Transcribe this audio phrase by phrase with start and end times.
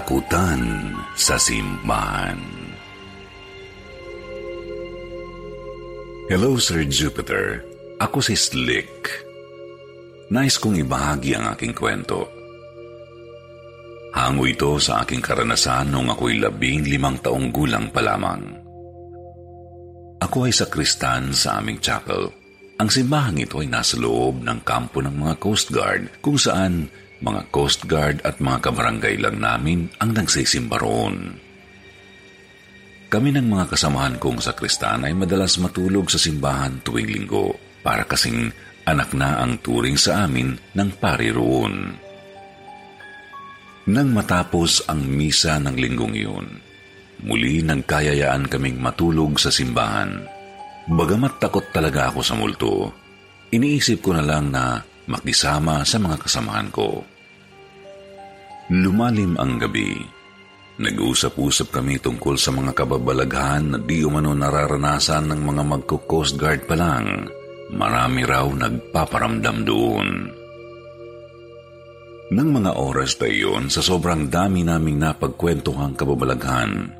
[0.00, 0.64] Takutan
[1.12, 2.40] sa Simbahan
[6.24, 7.60] Hello, Sir Jupiter.
[8.00, 9.12] Ako si Slick.
[10.32, 12.32] Nais kong ibahagi ang aking kwento.
[14.16, 18.40] Hango ito sa aking karanasan nung ako'y labing limang taong gulang pa lamang.
[20.24, 22.32] Ako ay sakristan sa aming chapel.
[22.80, 26.88] Ang simbahan ito ay nasa loob ng kampo ng mga Coast Guard kung saan
[27.20, 31.36] mga Coast Guard at mga kabarangay lang namin ang nagsisimba roon.
[33.10, 38.06] Kami ng mga kasamahan kong sa kristan ay madalas matulog sa simbahan tuwing linggo para
[38.06, 38.54] kasing
[38.86, 41.74] anak na ang turing sa amin ng pari roon.
[43.90, 46.46] Nang matapos ang misa ng linggong iyon,
[47.26, 50.22] muli nagkayayaan kaming matulog sa simbahan.
[50.86, 52.94] Bagamat takot talaga ako sa multo,
[53.50, 54.78] iniisip ko na lang na
[55.10, 57.02] makisama sa mga kasamahan ko.
[58.70, 59.98] Lumalim ang gabi.
[60.78, 66.78] Nag-usap-usap kami tungkol sa mga kababalaghan na di umano nararanasan ng mga magko-coast guard pa
[66.78, 67.26] lang.
[67.74, 70.08] Marami raw nagpaparamdam doon.
[72.30, 76.94] Nang mga oras na iyon, sa sobrang dami naming napagkwentuhang kababalaghan,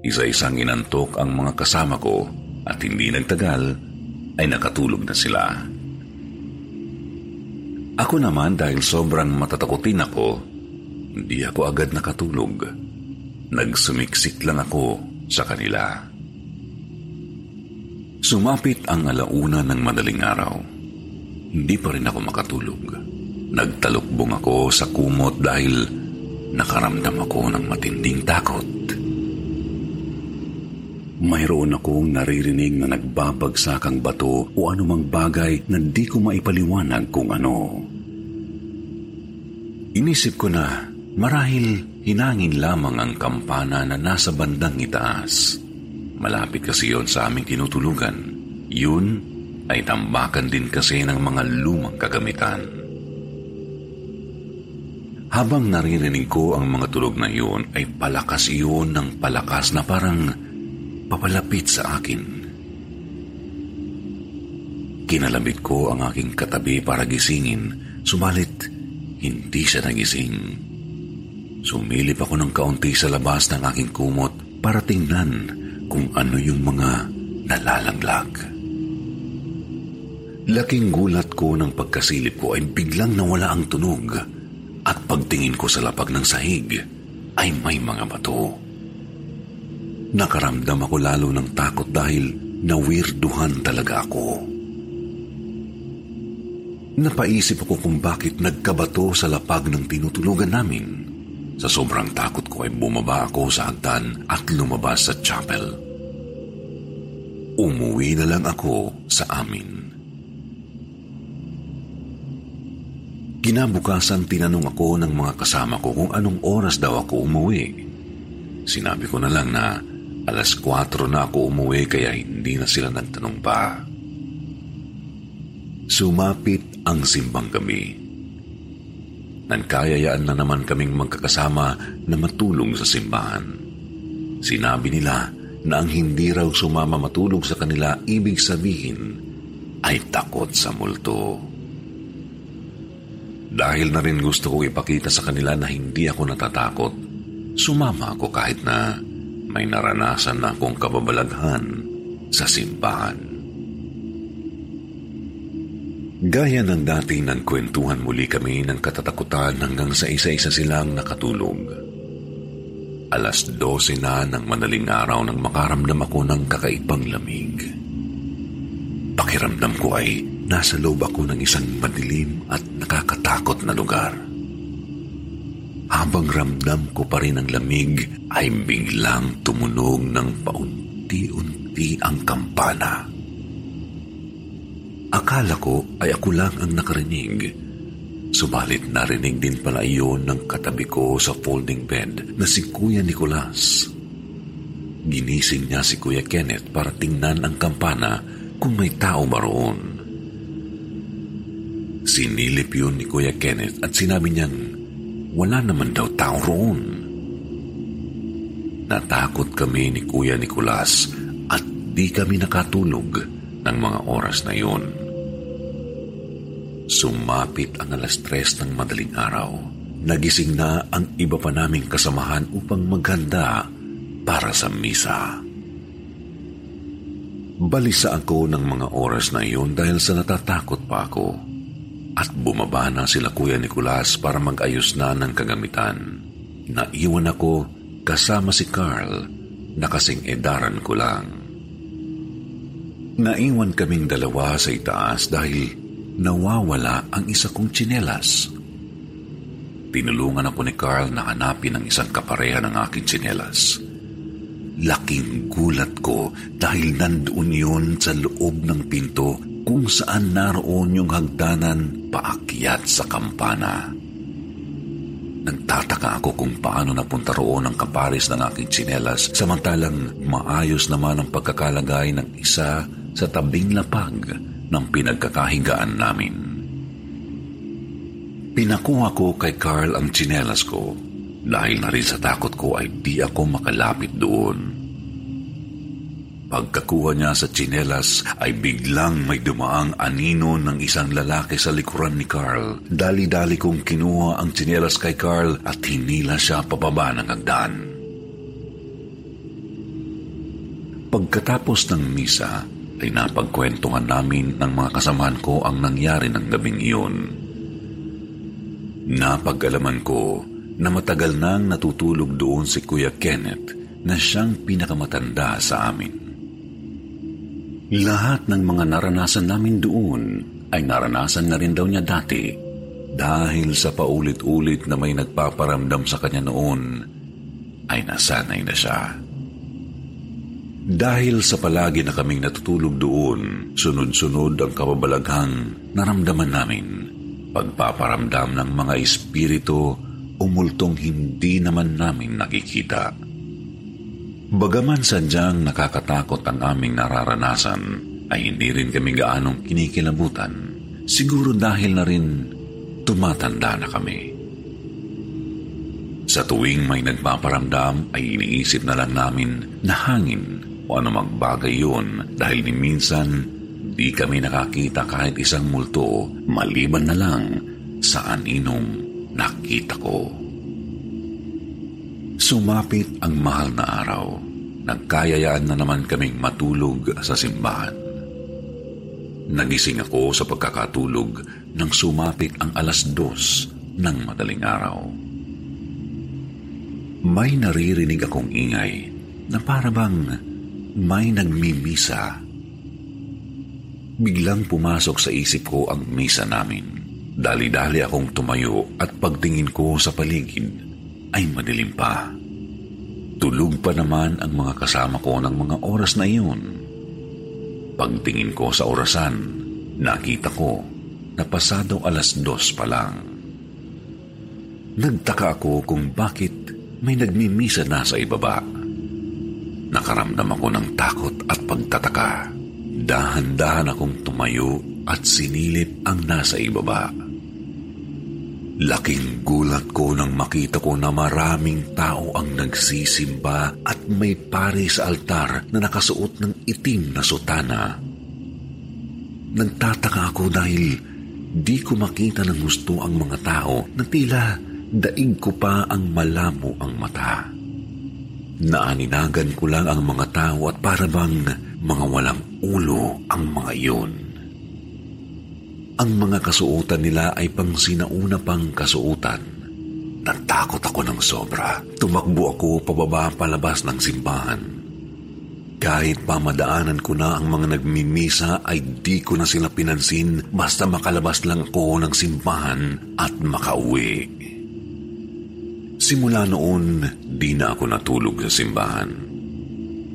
[0.00, 2.24] isa-isang inantok ang mga kasama ko
[2.64, 3.76] at hindi nagtagal
[4.40, 5.52] ay nakatulog na sila.
[8.00, 10.53] Ako naman dahil sobrang matatakutin ako,
[11.14, 12.66] hindi ako agad nakatulog.
[13.54, 14.98] Nagsumiksik lang ako
[15.30, 16.02] sa kanila.
[18.18, 20.54] Sumapit ang alauna ng madaling araw.
[21.54, 22.82] Hindi pa rin ako makatulog.
[23.54, 25.86] Nagtalukbong ako sa kumot dahil
[26.58, 28.66] nakaramdam ako ng matinding takot.
[31.24, 37.86] Mayroon akong naririnig na nagbabagsakang bato o anumang bagay na di ko maipaliwanag kung ano.
[39.94, 45.62] Inisip ko na Marahil hinangin lamang ang kampana na nasa bandang itaas.
[46.18, 48.16] Malapit kasi yon sa aming tinutulugan.
[48.66, 49.06] Yun
[49.70, 52.66] ay tambakan din kasi ng mga lumang kagamitan.
[55.34, 60.30] Habang naririnig ko ang mga tulog na iyon, ay palakas iyon ng palakas na parang
[61.10, 62.22] papalapit sa akin.
[65.10, 67.74] Kinalabit ko ang aking katabi para gisingin,
[68.06, 68.70] subalit
[69.18, 70.63] hindi siya nagising.
[71.64, 75.48] Sumilip ako ng kaunti sa labas ng aking kumot para tingnan
[75.88, 77.08] kung ano yung mga
[77.48, 78.30] nalalaglag.
[80.44, 84.12] Laking gulat ko ng pagkasilip ko ay biglang nawala ang tunog
[84.84, 86.68] at pagtingin ko sa lapag ng sahig
[87.40, 88.52] ay may mga bato.
[90.12, 92.28] Nakaramdam ako lalo ng takot dahil
[92.60, 94.52] nawirduhan talaga ako.
[97.00, 101.13] Napaisip ako kung bakit nagkabato sa lapag ng tinutulugan namin.
[101.54, 105.74] Sa sobrang takot ko ay bumaba ako sa hagdan at lumabas sa chapel.
[107.54, 109.86] Umuwi na lang ako sa amin.
[113.44, 117.64] Kinabukasan tinanong ako ng mga kasama ko kung anong oras daw ako umuwi.
[118.64, 119.78] Sinabi ko na lang na
[120.24, 123.84] alas 4 na ako umuwi kaya hindi na sila nagtanong pa.
[125.92, 128.03] Sumapit ang simbang gabi.
[129.44, 131.76] Nagkayayaan na naman kaming magkakasama
[132.08, 133.44] na matulong sa simbahan.
[134.40, 135.28] Sinabi nila
[135.64, 139.20] na ang hindi raw sumama matulog sa kanila ibig sabihin
[139.84, 141.36] ay takot sa multo.
[143.54, 146.92] Dahil na rin gusto kong ipakita sa kanila na hindi ako natatakot,
[147.54, 148.98] sumama ako kahit na
[149.46, 151.64] may naranasan na akong kababalaghan
[152.32, 153.33] sa simbahan.
[156.14, 161.58] Gaya ng dati nagkwentuhan muli kami ng katatakutan hanggang sa isa-isa silang nakatulog.
[163.10, 167.66] Alas 12 na ng madaling araw nang makaramdam ako ng kakaibang lamig.
[169.18, 174.14] Pakiramdam ko ay nasa loob ako ng isang madilim at nakakatakot na lugar.
[175.90, 178.02] Habang ramdam ko pa rin ang lamig,
[178.34, 183.13] ay biglang tumunog ng paunti-unti ang kampana.
[185.14, 187.64] Akala ko ay ako lang ang nakarinig,
[188.34, 193.86] Subalit narinig din pala iyon ng katabi ko sa folding bed na si Kuya Nicolas.
[195.06, 198.18] Ginising niya si Kuya Kenneth para tingnan ang kampana
[198.58, 199.78] kung may tao ba roon.
[202.02, 204.56] Sinilip yun ni Kuya Kenneth at sinabi niyang
[205.38, 206.80] wala naman daw tao roon.
[208.90, 211.06] Natakot kami ni Kuya Nicolas
[211.54, 211.62] at
[211.94, 213.10] di kami nakatulog
[213.62, 215.03] ng mga oras na yun.
[216.84, 219.56] Sumapit ang alas tres ng madaling araw.
[220.04, 223.64] Nagising na ang iba pa naming kasamahan upang maghanda
[224.28, 225.40] para sa misa.
[227.54, 231.32] Balisa ako ng mga oras na iyon dahil sa natatakot pa ako.
[232.20, 236.20] At bumaba na sila Kuya Nicolas para mag-ayos na ng kagamitan.
[236.68, 237.64] Naiwan ako
[238.04, 239.24] kasama si Carl
[239.80, 241.26] na kasing edaran ko lang.
[243.14, 245.83] Naiwan kaming dalawa sa itaas dahil
[246.18, 248.50] nawawala ang isa kong tsinelas.
[249.94, 253.78] Tinulungan ako ni Carl na hanapin ang isang kapareha ng aking tsinelas.
[254.82, 262.10] Laking gulat ko dahil nandoon yun sa loob ng pinto kung saan naroon yung hagdanan
[262.10, 263.94] paakyat sa kampana.
[265.44, 271.28] Nagtataka ako kung paano napunta roon ang kapares ng aking tsinelas samantalang maayos naman ang
[271.28, 272.82] pagkakalagay ng isa
[273.14, 276.34] sa tabing lapag ng pinagkakahigaan namin.
[278.54, 280.94] Pinakuha ko kay Carl ang tsinelas ko
[281.44, 284.84] dahil na rin sa takot ko ay di ako makalapit doon.
[286.54, 292.30] Pagkakuha niya sa tsinelas ay biglang may dumaang anino ng isang lalaki sa likuran ni
[292.30, 292.78] Carl.
[292.78, 297.74] Dali-dali kong kinuha ang tsinelas kay Carl at hinila siya pababa ng hagdan.
[301.10, 302.62] Pagkatapos ng misa,
[303.04, 307.14] ay napagkwentuhan namin ng mga kasamahan ko ang nangyari ng gabing iyon.
[309.04, 310.40] Napag-alaman ko
[310.80, 313.76] na matagal nang natutulog doon si Kuya Kenneth
[314.08, 316.24] na siyang pinakamatanda sa amin.
[317.92, 320.22] Lahat ng mga naranasan namin doon
[320.72, 322.56] ay naranasan na rin daw niya dati
[323.12, 327.04] dahil sa paulit-ulit na may nagpaparamdam sa kanya noon
[327.92, 329.12] ay nasanay na siya.
[330.84, 335.54] Dahil sa palagi na kaming natutulog doon, sunod-sunod ang kababalaghang
[335.96, 336.86] naramdaman namin.
[337.56, 339.96] Pagpaparamdam ng mga espiritu
[340.36, 343.16] umultong hindi naman namin nakikita.
[344.52, 347.82] Bagaman sadyang nakakatakot ang aming nararanasan,
[348.28, 350.52] ay hindi rin kami gaanong kinikilabutan.
[351.08, 352.26] Siguro dahil na rin
[353.08, 354.20] tumatanda na kami.
[356.28, 362.36] Sa tuwing may nagpaparamdam ay iniisip na lang namin na hangin o anumang bagay yun
[362.36, 363.28] dahil minsan
[363.94, 367.44] di kami nakakita kahit isang multo maliban na lang
[368.02, 368.88] sa aninong
[369.32, 370.28] nakita ko.
[372.36, 374.26] Sumapit ang mahal na araw.
[374.84, 377.96] Nagkayayaan na naman kaming matulog sa simbahan.
[379.48, 381.40] Nagising ako sa pagkakatulog
[381.72, 384.96] nang sumapit ang alas dos ng madaling araw.
[387.24, 389.08] May naririnig akong ingay
[389.48, 390.28] na parabang
[390.94, 392.38] may nagmimisa.
[394.14, 396.86] Biglang pumasok sa isip ko ang misa namin.
[397.34, 400.70] Dali-dali akong tumayo at pagtingin ko sa paligid
[401.34, 402.30] ay madilim pa.
[403.42, 406.62] Tulog pa naman ang mga kasama ko ng mga oras na iyon.
[407.98, 409.34] Pagtingin ko sa orasan,
[409.98, 410.78] nakita ko
[411.34, 413.18] na pasado alas dos pa lang.
[414.94, 416.54] Nagtaka ako kung bakit
[417.02, 418.62] may nagmimisa na sa ibaba.
[419.94, 422.50] Nakaramdam ako ng takot at pagtataka.
[423.06, 427.14] Dahan-dahan akong tumayo at sinilip ang nasa ibaba.
[428.74, 435.06] Laking gulat ko nang makita ko na maraming tao ang nagsisimba at may pari sa
[435.06, 437.94] altar na nakasuot ng itim na sutana.
[439.54, 440.86] Nagtataka ako dahil
[441.54, 444.58] di ko makita ng gusto ang mga tao na tila
[444.90, 447.46] daig ko pa ang malamo ang mata.
[448.54, 451.42] Naaninagan ko lang ang mga tao at parabang
[451.82, 454.12] mga walang ulo ang mga iyon.
[455.98, 459.42] Ang mga kasuotan nila ay pang sinauna pang kasuotan.
[460.22, 461.82] Natakot ako ng sobra.
[461.98, 464.62] Tumakbo ako pababa palabas ng simbahan.
[465.82, 471.44] Kahit pamadaanan ko na ang mga nagmimisa ay di ko na sila pinansin basta makalabas
[471.44, 474.43] lang ako ng simbahan at makauwi.
[476.04, 479.08] Simula noon, di na ako natulog sa simbahan.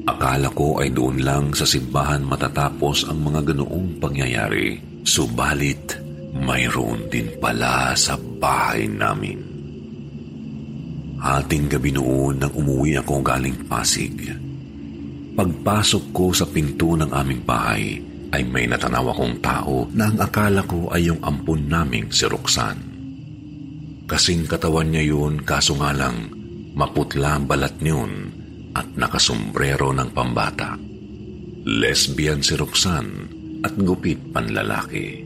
[0.06, 4.78] Akala ko ay doon lang sa simbahan matatapos ang mga ganoong pangyayari.
[5.02, 5.98] Subalit,
[6.46, 9.42] mayroon din pala sa bahay namin.
[11.26, 14.30] Hating gabi noon nang umuwi ako galing Pasig.
[15.34, 17.98] Pagpasok ko sa pinto ng aming bahay,
[18.30, 22.89] ay may natanaw akong tao na ang akala ko ay yung ampun naming si Roxanne.
[24.10, 26.34] Kasing katawan niya yun kaso nga lang
[26.74, 28.14] maputla ang balat niyon
[28.74, 30.74] at nakasombrero ng pambata.
[31.70, 33.30] Lesbian si Roxanne
[33.62, 35.22] at gupit panlalaki.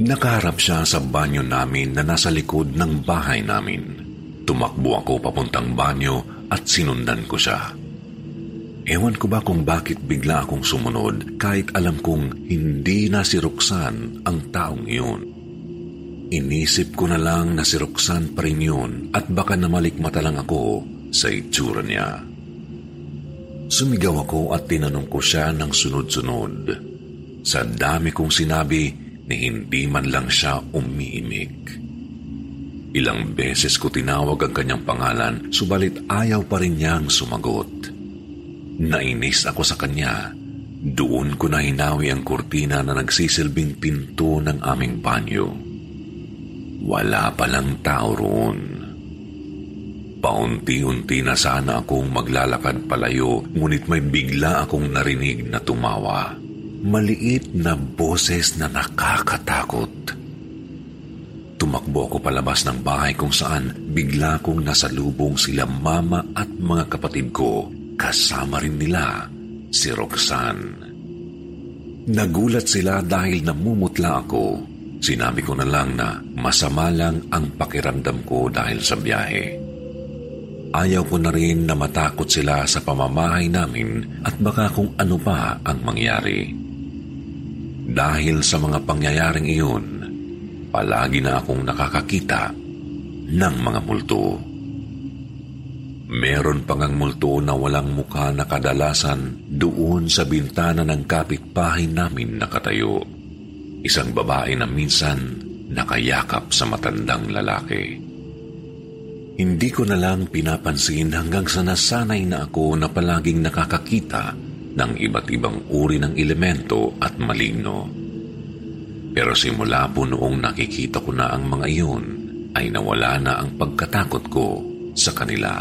[0.00, 4.00] Nakaharap siya sa banyo namin na nasa likod ng bahay namin.
[4.48, 7.68] Tumakbo ako papuntang banyo at sinundan ko siya.
[8.84, 14.24] Ewan ko ba kung bakit bigla akong sumunod kahit alam kong hindi na si Roxanne
[14.24, 15.33] ang taong iyon.
[16.34, 20.82] Inisip ko na lang na si Roxanne pa rin yun at baka namalikmata lang ako
[21.14, 22.26] sa itsura niya.
[23.70, 26.54] Sumigaw ako at tinanong ko siya ng sunod-sunod.
[27.46, 28.90] Sa dami kong sinabi
[29.30, 31.54] ni hindi man lang siya umiimik.
[32.98, 37.94] Ilang beses ko tinawag ang kanyang pangalan, subalit ayaw pa rin niyang sumagot.
[38.82, 40.34] Nainis ako sa kanya.
[40.82, 45.73] Doon ko na hinawi ang kurtina na nagsisilbing pinto ng aming banyo.
[46.84, 48.58] Wala palang tao roon.
[50.20, 56.32] Paunti-unti na sana akong maglalakad palayo, ngunit may bigla akong narinig na tumawa.
[56.84, 60.12] Maliit na boses na nakakatakot.
[61.56, 67.32] Tumakbo ako palabas ng bahay kung saan bigla kong nasalubong sila mama at mga kapatid
[67.32, 67.72] ko.
[67.96, 69.24] Kasama rin nila
[69.72, 70.92] si Roxanne.
[72.04, 74.73] Nagulat sila dahil namumutla ako.
[75.04, 79.60] Sinabi ko na lang na masama lang ang pakiramdam ko dahil sa biyahe.
[80.72, 85.60] Ayaw ko na rin na matakot sila sa pamamahay namin at baka kung ano pa
[85.60, 86.48] ang mangyari.
[87.84, 89.84] Dahil sa mga pangyayaring iyon,
[90.72, 92.56] palagi na akong nakakakita
[93.28, 94.40] ng mga multo.
[96.08, 102.40] Meron pang ang multo na walang mukha na kadalasan doon sa bintana ng kapitbahay namin
[102.40, 103.13] nakatayo.
[103.84, 105.20] Isang babae na minsan
[105.68, 108.00] nakayakap sa matandang lalaki.
[109.34, 114.32] Hindi ko na lang pinapansin hanggang sa nasanay na ako na palaging nakakakita
[114.72, 117.84] ng iba't ibang uri ng elemento at maligno.
[119.12, 122.04] Pero simula po noong nakikita ko na ang mga iyon,
[122.54, 124.62] ay nawala na ang pagkatakot ko
[124.96, 125.60] sa kanila.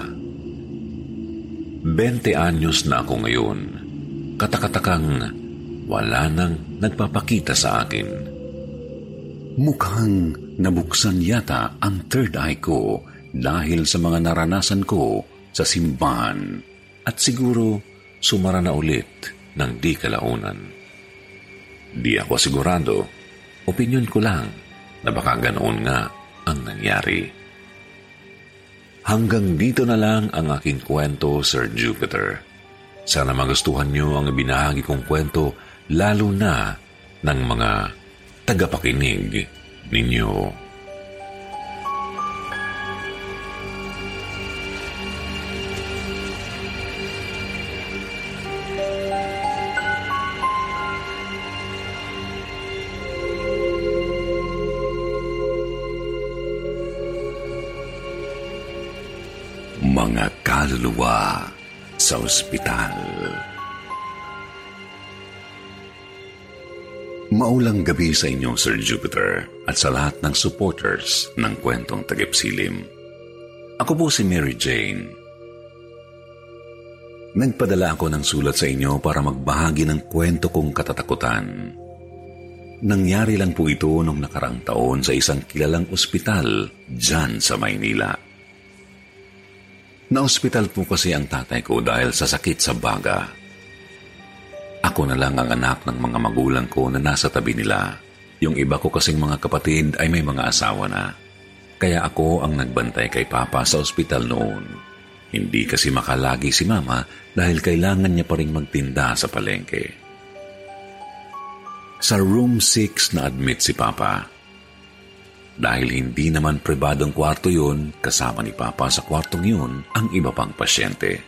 [1.83, 1.91] 20
[2.39, 3.59] anyos na ako ngayon.
[4.39, 5.42] Katakatakang
[5.93, 8.09] wala nang nagpapakita sa akin.
[9.61, 15.21] Mukhang nabuksan yata ang third eye ko dahil sa mga naranasan ko
[15.53, 16.57] sa simbahan
[17.05, 17.77] at siguro
[18.17, 20.57] sumara na ulit ng di kalaunan.
[21.93, 23.21] Di ako sigurado
[23.63, 24.51] Opinyon ko lang
[25.07, 26.11] na baka ganoon nga
[26.43, 27.23] ang nangyari.
[29.07, 32.39] Hanggang dito na lang ang aking kwento, Sir Jupiter.
[33.03, 35.55] Sana magustuhan niyo ang binahagi kong kwento,
[35.91, 36.77] lalo na
[37.23, 37.71] ng mga
[38.47, 39.47] tagapakinig
[39.91, 40.63] ninyo.
[60.63, 61.43] kaluluwa
[61.99, 63.52] sa ospital.
[67.33, 72.85] Maulang gabi sa inyo, Sir Jupiter, at sa lahat ng supporters ng kwentong tagipsilim.
[73.81, 75.09] Ako po si Mary Jane.
[77.33, 81.73] Nagpadala ako ng sulat sa inyo para magbahagi ng kwento kong katatakutan.
[82.85, 88.13] Nangyari lang po ito nung nakarang taon sa isang kilalang ospital dyan sa Maynila.
[90.13, 93.25] Na-ospital po kasi ang tatay ko dahil sa sakit sa baga.
[94.83, 97.95] Ako na lang ang anak ng mga magulang ko na nasa tabi nila.
[98.43, 101.15] Yung iba ko kasing mga kapatid ay may mga asawa na.
[101.79, 104.63] Kaya ako ang nagbantay kay Papa sa ospital noon.
[105.31, 109.83] Hindi kasi makalagi si Mama dahil kailangan niya pa rin magtinda sa palengke.
[112.03, 114.27] Sa room 6 na admit si Papa.
[115.55, 120.51] Dahil hindi naman pribadong kwarto yun, kasama ni Papa sa kwartong yun ang iba pang
[120.51, 121.23] pasyente.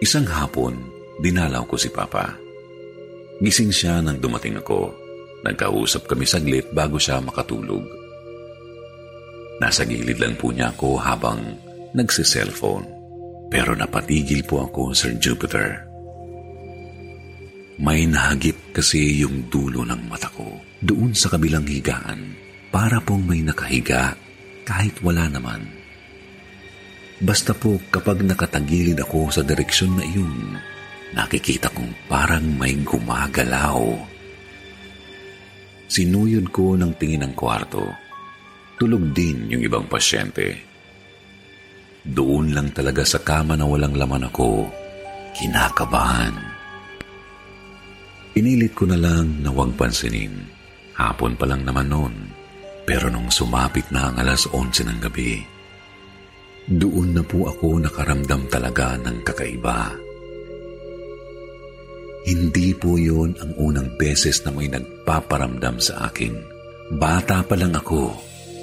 [0.00, 2.34] Isang hapon, dinalaw ko si Papa.
[3.38, 4.90] Gising siya nang dumating ako.
[5.46, 7.86] Nagkausap kami saglit bago siya makatulog.
[9.58, 11.38] Nasa gilid lang po niya ako habang
[11.94, 12.86] nagsiselfone.
[13.48, 15.88] Pero napatigil po ako, Sir Jupiter.
[17.78, 20.50] May nahagip kasi yung dulo ng mata ko
[20.82, 22.34] doon sa kabilang higaan
[22.74, 24.18] para pong may nakahiga
[24.66, 25.64] kahit wala naman.
[27.18, 30.58] Basta po kapag nakatagilid ako sa direksyon na iyon,
[31.16, 33.80] nakikita kong parang may gumagalaw.
[35.88, 37.88] Sinuyod ko ng tingin ng kwarto.
[38.76, 40.68] Tulog din yung ibang pasyente.
[42.04, 44.68] Doon lang talaga sa kama na walang laman ako,
[45.36, 46.36] kinakabahan.
[48.36, 50.30] Pinilit ko na lang na huwag pansinin.
[50.94, 52.14] Hapon pa lang naman noon.
[52.88, 55.42] Pero nung sumapit na ang alas 11 ng gabi,
[56.68, 60.07] doon na po ako nakaramdam talaga ng kakaiba.
[62.26, 66.34] Hindi po yun ang unang beses na may nagpaparamdam sa akin.
[66.98, 68.10] Bata pa lang ako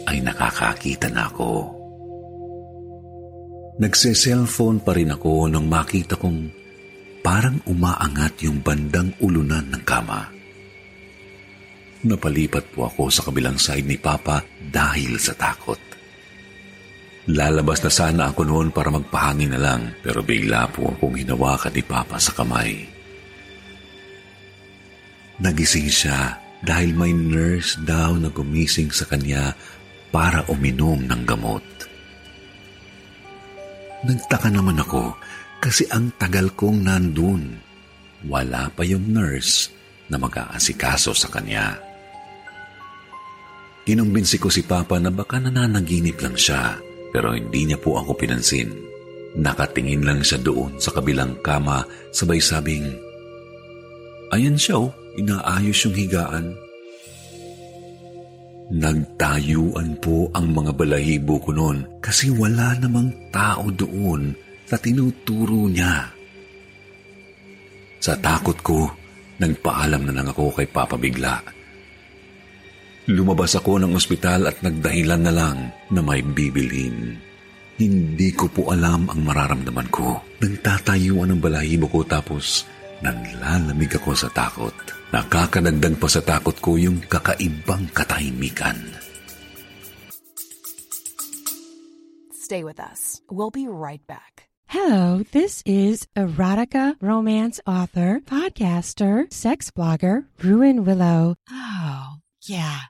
[0.10, 1.72] ay nakakakita na ako.
[3.76, 6.48] Nagse-cellphone pa rin ako nung makita kong
[7.20, 10.32] parang umaangat yung bandang ulunan ng kama.
[12.06, 15.80] Napalipat po ako sa kabilang side ni Papa dahil sa takot.
[17.26, 21.82] Lalabas na sana ako noon para magpahangin na lang pero bigla po akong hinawakan ni
[21.82, 22.95] Papa sa kamay.
[25.40, 29.52] Nagising siya dahil may nurse daw na gumising sa kanya
[30.10, 31.66] para uminom ng gamot.
[34.06, 35.18] Nagtaka naman ako
[35.60, 37.60] kasi ang tagal kong nandun.
[38.26, 39.70] Wala pa yung nurse
[40.08, 41.78] na mag-aasikaso sa kanya.
[43.86, 46.80] Kinumbinsi ko si Papa na baka nananaginip lang siya
[47.14, 48.72] pero hindi niya po ako pinansin.
[49.36, 51.84] Nakatingin lang siya doon sa kabilang kama
[52.16, 52.88] sabay sabing,
[54.34, 56.46] Ayan siya oh, inaayos yung higaan.
[58.76, 64.34] Nagtayuan po ang mga balahibo ko noon kasi wala namang tao doon
[64.66, 66.10] sa tinuturo niya.
[68.02, 68.90] Sa takot ko,
[69.38, 71.56] nagpaalam na lang ako kay Papa Bigla
[73.06, 75.58] Lumabas ako ng ospital at nagdahilan na lang
[75.94, 77.14] na may bibilhin.
[77.78, 80.26] Hindi ko po alam ang mararamdaman ko.
[80.42, 82.66] Nagtatayuan ang balahibo ko tapos
[83.06, 84.74] nanlalamig ako sa takot.
[85.14, 88.78] Nakakadagdag pa sa takot ko yung kakaibang katahimikan.
[92.34, 93.22] Stay with us.
[93.30, 94.50] We'll be right back.
[94.66, 101.38] Hello, this is erotica romance author, podcaster, sex blogger, Ruin Willow.
[101.50, 102.90] Oh, yeah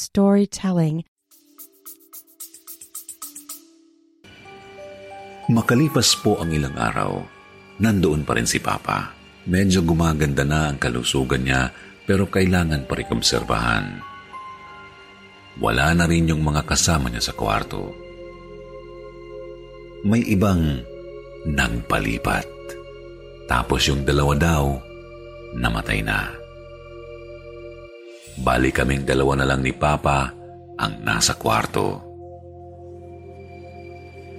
[0.00, 1.04] storytelling.
[5.52, 7.20] Makalipas po ang ilang araw,
[7.76, 9.12] nandoon pa rin si Papa.
[9.44, 11.68] Medyo gumaganda na ang kalusugan niya
[12.08, 13.86] pero kailangan pa rin obserbahan.
[15.60, 17.92] Wala na rin yung mga kasama niya sa kwarto.
[20.06, 20.80] May ibang
[21.44, 22.48] nagpalipat.
[23.50, 24.64] Tapos yung dalawa daw,
[25.58, 26.39] namatay na.
[28.38, 30.30] Bali kaming dalawa na lang ni Papa
[30.78, 31.98] ang nasa kwarto.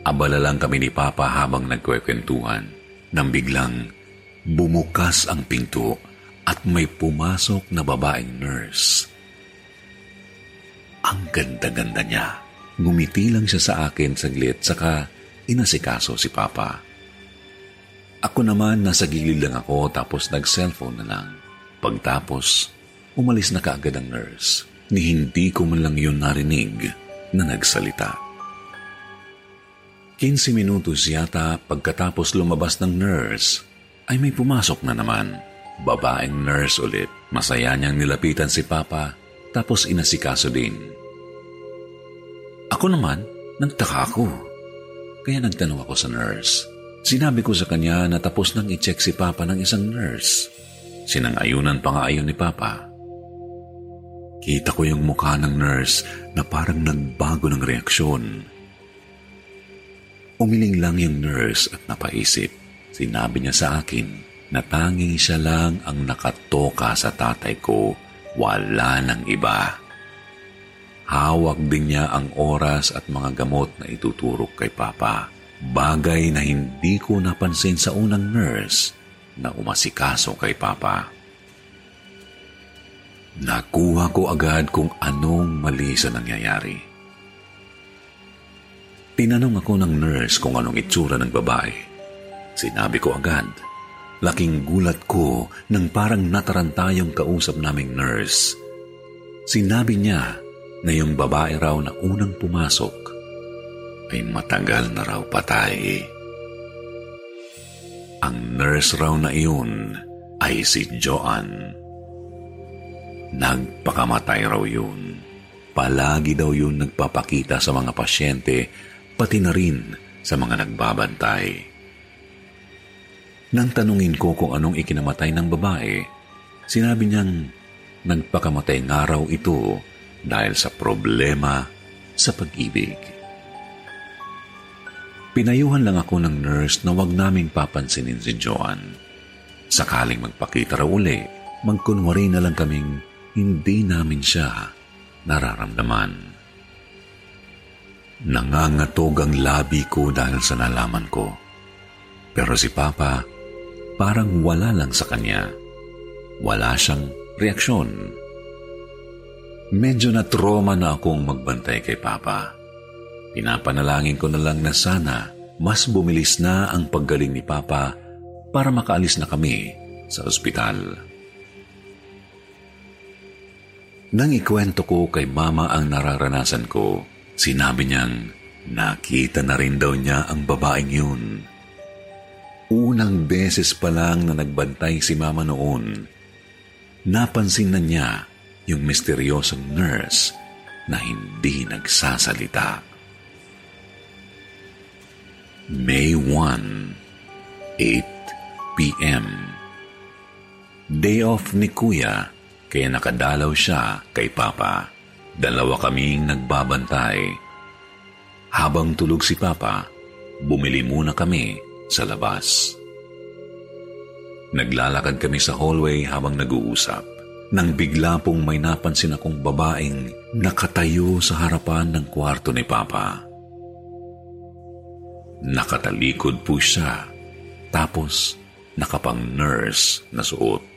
[0.01, 2.65] Abala lang kami ni Papa habang nagkwekwentuhan
[3.13, 3.91] nang biglang
[4.47, 5.99] bumukas ang pinto
[6.47, 9.05] at may pumasok na babaeng nurse.
[11.05, 12.27] Ang ganda-ganda niya.
[12.81, 15.05] Ngumiti lang siya sa akin saglit saka
[15.45, 16.81] inasikaso si Papa.
[18.21, 21.27] Ako naman nasa gilid lang ako tapos nag-cellphone na lang.
[21.81, 22.69] Pagtapos,
[23.15, 24.67] umalis na kaagad ang nurse.
[24.91, 26.91] Ni hindi ko man lang yun narinig
[27.31, 28.19] na nagsalita.
[30.19, 33.65] 15 minutos yata pagkatapos lumabas ng nurse,
[34.05, 35.33] ay may pumasok na naman.
[35.81, 37.09] Babaeng nurse ulit.
[37.33, 39.17] Masaya niyang nilapitan si Papa,
[39.49, 40.77] tapos inasikaso din.
[42.69, 43.25] Ako naman,
[43.57, 44.29] nagtaka ako.
[45.25, 46.69] Kaya nagtanong ako sa nurse.
[47.01, 50.53] Sinabi ko sa kanya na tapos nang i-check si Papa ng isang nurse.
[51.09, 52.90] Sinangayunan pa nga ayon ni Papa.
[54.41, 56.01] Kita ko yung mukha ng nurse
[56.33, 58.41] na parang nagbago ng reaksyon.
[60.41, 62.49] Umiling lang yung nurse at napaisip.
[62.89, 64.09] Sinabi niya sa akin
[64.49, 67.93] na tanging siya lang ang nakatoka sa tatay ko.
[68.33, 69.77] Wala nang iba.
[71.05, 75.29] Hawak din niya ang oras at mga gamot na ituturok kay Papa.
[75.61, 78.97] Bagay na hindi ko napansin sa unang nurse
[79.37, 81.20] na umasikaso kay Papa.
[83.41, 86.77] Nakuha ko agad kung anong mali sa nangyayari.
[89.17, 91.73] Tinanong ako ng nurse kung anong itsura ng babae.
[92.53, 93.49] Sinabi ko agad.
[94.21, 98.53] Laking gulat ko nang parang nataranta yung kausap naming nurse.
[99.49, 100.37] Sinabi niya
[100.85, 102.93] na yung babae raw na unang pumasok
[104.13, 106.05] ay matagal na raw patay.
[108.21, 109.97] Ang nurse raw na iyon
[110.37, 111.80] ay si Joan.
[113.31, 115.15] Nagpakamatay raw yun.
[115.71, 118.67] Palagi daw yun nagpapakita sa mga pasyente,
[119.15, 121.45] pati na rin sa mga nagbabantay.
[123.55, 126.03] Nang tanungin ko kung anong ikinamatay ng babae,
[126.67, 127.51] sinabi niyang
[128.03, 129.79] nagpakamatay nga raw ito
[130.23, 131.67] dahil sa problema
[132.15, 132.99] sa pag-ibig.
[135.31, 138.99] Pinayuhan lang ako ng nurse na wag naming papansinin si Joan.
[139.71, 141.23] Sakaling magpakita raw uli,
[141.63, 142.99] magkunwari na lang kaming
[143.35, 144.71] hindi namin siya
[145.25, 146.11] nararamdaman.
[148.21, 151.33] Nangangatog ang labi ko dahil sa nalaman ko.
[152.31, 153.25] Pero si Papa,
[153.97, 155.49] parang wala lang sa kanya.
[156.41, 157.09] Wala siyang
[157.41, 157.89] reaksyon.
[159.73, 162.53] Medyo na trauma na akong magbantay kay Papa.
[163.33, 167.93] Pinapanalangin ko na lang na sana mas bumilis na ang paggaling ni Papa
[168.49, 169.71] para makaalis na kami
[170.09, 171.10] sa ospital.
[174.11, 177.07] Nang ikwento ko kay Mama ang nararanasan ko,
[177.39, 178.27] sinabi niyang
[178.75, 181.23] nakita na rin daw niya ang babaeng yun.
[182.71, 186.07] Unang beses pa lang na nagbantay si Mama noon,
[187.07, 188.27] napansin na niya
[188.67, 190.35] yung misteryosong nurse
[190.91, 192.83] na hindi nagsasalita.
[195.71, 199.55] May 1, 8 p.m.
[200.91, 202.40] Day off ni Kuya,
[202.71, 204.87] kaya nakadalaw siya kay Papa.
[205.35, 207.19] Dalawa kaming nagbabantay.
[208.55, 209.83] Habang tulog si Papa,
[210.39, 211.59] bumili muna kami
[211.91, 212.75] sa labas.
[214.55, 217.03] Naglalakad kami sa hallway habang nag-uusap.
[217.51, 220.07] Nang bigla pong may napansin akong babaeng
[220.39, 223.19] nakatayo sa harapan ng kwarto ni Papa.
[225.43, 227.11] Nakatalikod po siya,
[227.75, 228.39] tapos
[228.79, 230.70] nakapang nurse na suot.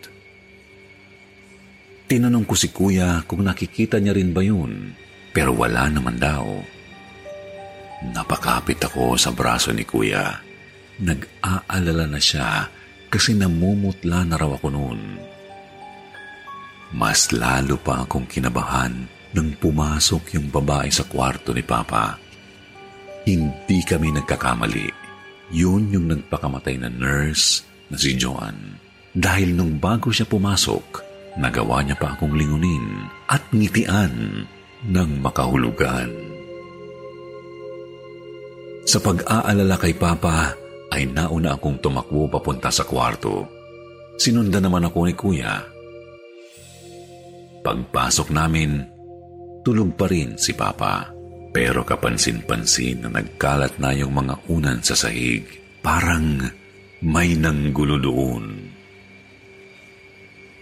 [2.15, 4.95] Tinanong ko si kuya kung nakikita niya rin ba yun,
[5.35, 6.47] pero wala naman daw.
[8.15, 10.31] Napakapit ako sa braso ni kuya.
[11.03, 12.71] Nag-aalala na siya
[13.11, 15.01] kasi namumutla na raw ako noon.
[16.95, 18.95] Mas lalo pa akong kinabahan
[19.35, 22.15] nang pumasok yung babae sa kwarto ni Papa.
[23.27, 24.87] Hindi kami nagkakamali.
[25.51, 28.79] Yun yung nagpakamatay na nurse na si Joan.
[29.11, 31.04] Dahil nung bago siya pumasok,
[31.39, 34.47] nagawa niya pa akong lingunin at ngitian
[34.85, 36.11] ng makahulugan.
[38.85, 40.53] Sa pag-aalala kay Papa,
[40.93, 43.49] ay nauna akong tumakbo papunta sa kwarto.
[44.15, 45.55] Sinundan naman ako ni Kuya.
[47.65, 48.85] Pagpasok namin,
[49.65, 51.11] tulog pa rin si Papa.
[51.55, 55.47] Pero kapansin-pansin na nagkalat na yung mga unan sa sahig.
[55.81, 56.43] Parang
[57.03, 58.74] may nanggulo doon.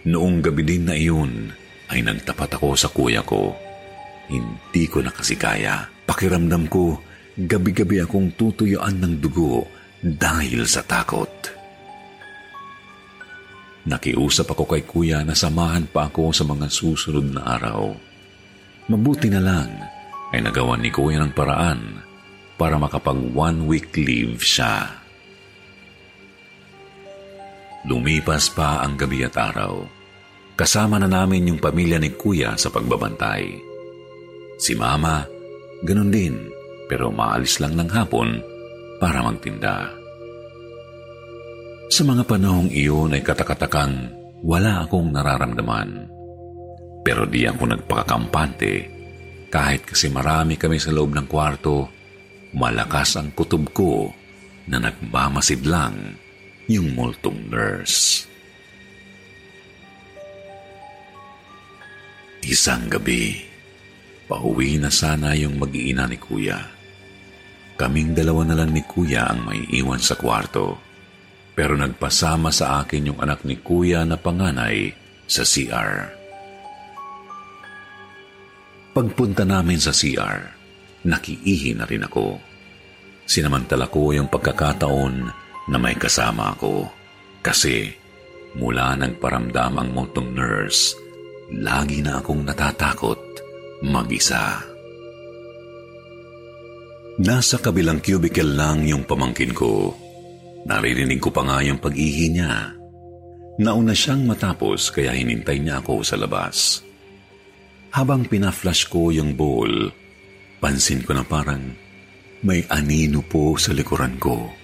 [0.03, 1.51] Noong gabi din na iyon,
[1.87, 3.55] ay nagtapat ako sa kuya ko.
[4.27, 5.87] Hindi ko na kasi kaya.
[6.03, 6.99] Pakiramdam ko,
[7.39, 9.67] gabi-gabi akong tutuyuan ng dugo
[10.03, 11.31] dahil sa takot.
[13.83, 17.91] Nakiusap ako kay kuya na samahan pa ako sa mga susunod na araw.
[18.87, 19.71] Mabuti na lang
[20.31, 21.99] ay nagawa ni Kuya ng paraan
[22.55, 25.02] para makapag one week leave siya.
[27.83, 29.83] Lumipas pa ang gabi at araw.
[30.55, 33.59] Kasama na namin yung pamilya ni Kuya sa pagbabantay.
[34.55, 35.25] Si Mama,
[35.83, 36.47] ganun din,
[36.87, 38.39] pero maalis lang ng hapon
[39.01, 39.91] para magtinda.
[41.91, 44.13] Sa mga panahong iyon ay katakatakang
[44.45, 46.07] wala akong nararamdaman.
[47.03, 48.93] Pero di ako nagpakakampante
[49.53, 51.85] kahit kasi marami kami sa loob ng kwarto,
[52.57, 54.09] malakas ang kutob ko
[54.65, 56.17] na nagmamasid lang
[56.71, 58.27] yung multong nurse.
[62.43, 63.39] Isang gabi,
[64.27, 66.59] pauwi na sana yung mag-iina ni Kuya.
[67.79, 70.79] Kaming dalawa na lang ni Kuya ang may iwan sa kwarto.
[71.53, 74.91] Pero nagpasama sa akin yung anak ni Kuya na panganay
[75.23, 76.11] sa CR.
[78.93, 80.39] Pagpunta namin sa CR,
[81.07, 82.37] nakiihi na rin ako.
[83.23, 86.87] Sinamantala ko yung pagkakataon na may kasama ako.
[87.43, 87.91] Kasi
[88.55, 90.95] mula nagparamdam ang motong nurse,
[91.51, 93.19] lagi na akong natatakot
[93.83, 94.63] mag-isa.
[97.21, 99.93] Nasa kabilang cubicle lang yung pamangkin ko.
[100.65, 102.73] Naririnig ko pa nga yung pag-ihi niya.
[103.61, 106.81] Nauna siyang matapos kaya hinintay niya ako sa labas.
[107.93, 109.93] Habang pina-flash ko yung bowl,
[110.57, 111.61] pansin ko na parang
[112.41, 114.62] may anino po sa likuran ko.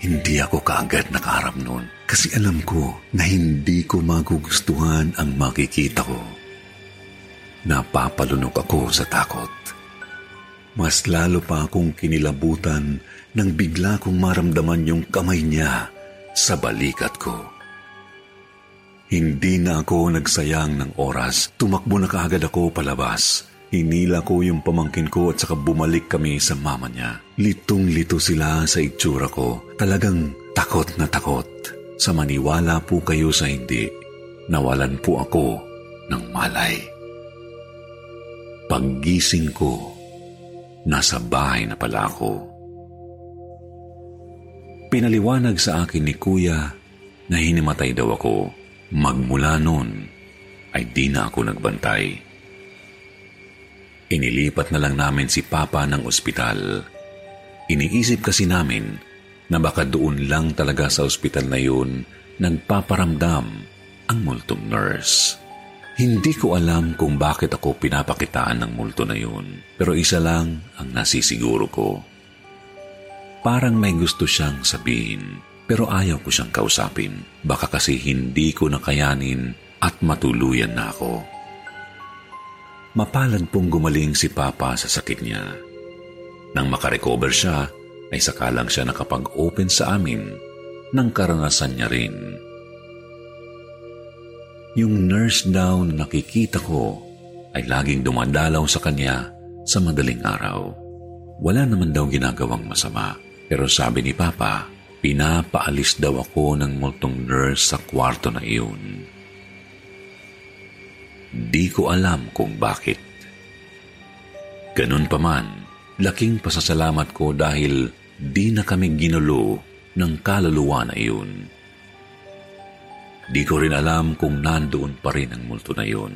[0.00, 6.16] Hindi ako kaagad nakaharap noon kasi alam ko na hindi ko magugustuhan ang makikita ko.
[7.68, 9.52] Napapalunok ako sa takot.
[10.80, 12.96] Mas lalo pa akong kinilabutan
[13.36, 15.92] nang bigla kong maramdaman yung kamay niya
[16.32, 17.36] sa balikat ko.
[19.12, 21.52] Hindi na ako nagsayang ng oras.
[21.58, 23.49] Tumakbo na kaagad ako palabas.
[23.70, 27.22] Hinila ko yung pamangkin ko at saka bumalik kami sa mama niya.
[27.38, 29.62] Litong-lito sila sa itsura ko.
[29.78, 31.46] Talagang takot na takot.
[31.94, 33.86] Sa maniwala po kayo sa hindi,
[34.50, 35.62] nawalan po ako
[36.10, 36.82] ng malay.
[38.66, 39.94] Paggising ko,
[40.90, 42.50] nasa bahay na pala ako.
[44.90, 46.74] Pinaliwanag sa akin ni kuya
[47.30, 48.50] na hinimatay daw ako.
[48.90, 50.10] Magmula noon
[50.74, 52.29] ay di na ako nagbantay.
[54.10, 56.82] Inilipat na lang namin si Papa ng ospital.
[57.70, 58.98] Iniisip kasi namin
[59.46, 62.02] na baka doon lang talaga sa ospital na yun
[62.42, 63.46] nagpaparamdam
[64.10, 65.38] ang multong nurse.
[65.94, 70.88] Hindi ko alam kung bakit ako pinapakitaan ng multo na yun, pero isa lang ang
[70.90, 72.00] nasisiguro ko.
[73.44, 77.20] Parang may gusto siyang sabihin, pero ayaw ko siyang kausapin.
[77.44, 81.39] Baka kasi hindi ko nakayanin at matuluyan na ako.
[82.90, 85.44] Mapalad pong gumaling si Papa sa sakit niya.
[86.58, 87.70] Nang makarecover siya,
[88.10, 90.34] ay sakalang siya nakapag-open sa amin
[90.90, 92.14] ng karanasan niya rin.
[94.74, 96.98] Yung nurse daw na nakikita ko
[97.54, 99.30] ay laging dumadalaw sa kanya
[99.62, 100.74] sa madaling araw.
[101.38, 103.14] Wala naman daw ginagawang masama.
[103.50, 104.70] Pero sabi ni Papa,
[105.02, 109.02] pinapaalis daw ako ng multong nurse sa kwarto na iyon.
[111.30, 112.98] Di ko alam kung bakit.
[114.74, 115.46] Ganun pa man,
[116.02, 117.86] laking pasasalamat ko dahil
[118.18, 119.62] di na kami ginulo
[119.94, 121.30] ng kaluluwa na iyon.
[123.30, 126.14] Di ko rin alam kung nandoon pa rin ang multo na iyon.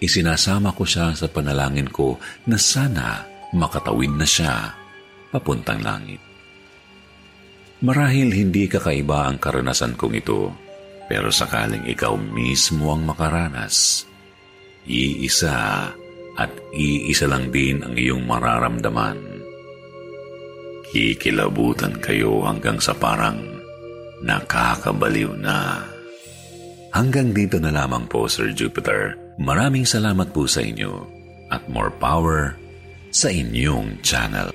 [0.00, 4.70] Isinasama ko siya sa panalangin ko na sana makatawid na siya
[5.34, 6.22] papuntang langit.
[7.80, 10.52] Marahil hindi kakaiba ang karanasan kong ito,
[11.10, 14.06] pero sakaling ikaw mismo ang makaranas,
[14.86, 15.90] iisa
[16.38, 19.18] at iisa lang din ang iyong mararamdaman.
[20.94, 23.42] Kikilabutan kayo hanggang sa parang
[24.22, 25.82] nakakabaliw na.
[26.94, 29.18] Hanggang dito na lamang po, Sir Jupiter.
[29.42, 31.06] Maraming salamat po sa inyo
[31.50, 32.54] at more power
[33.10, 34.54] sa inyong channel.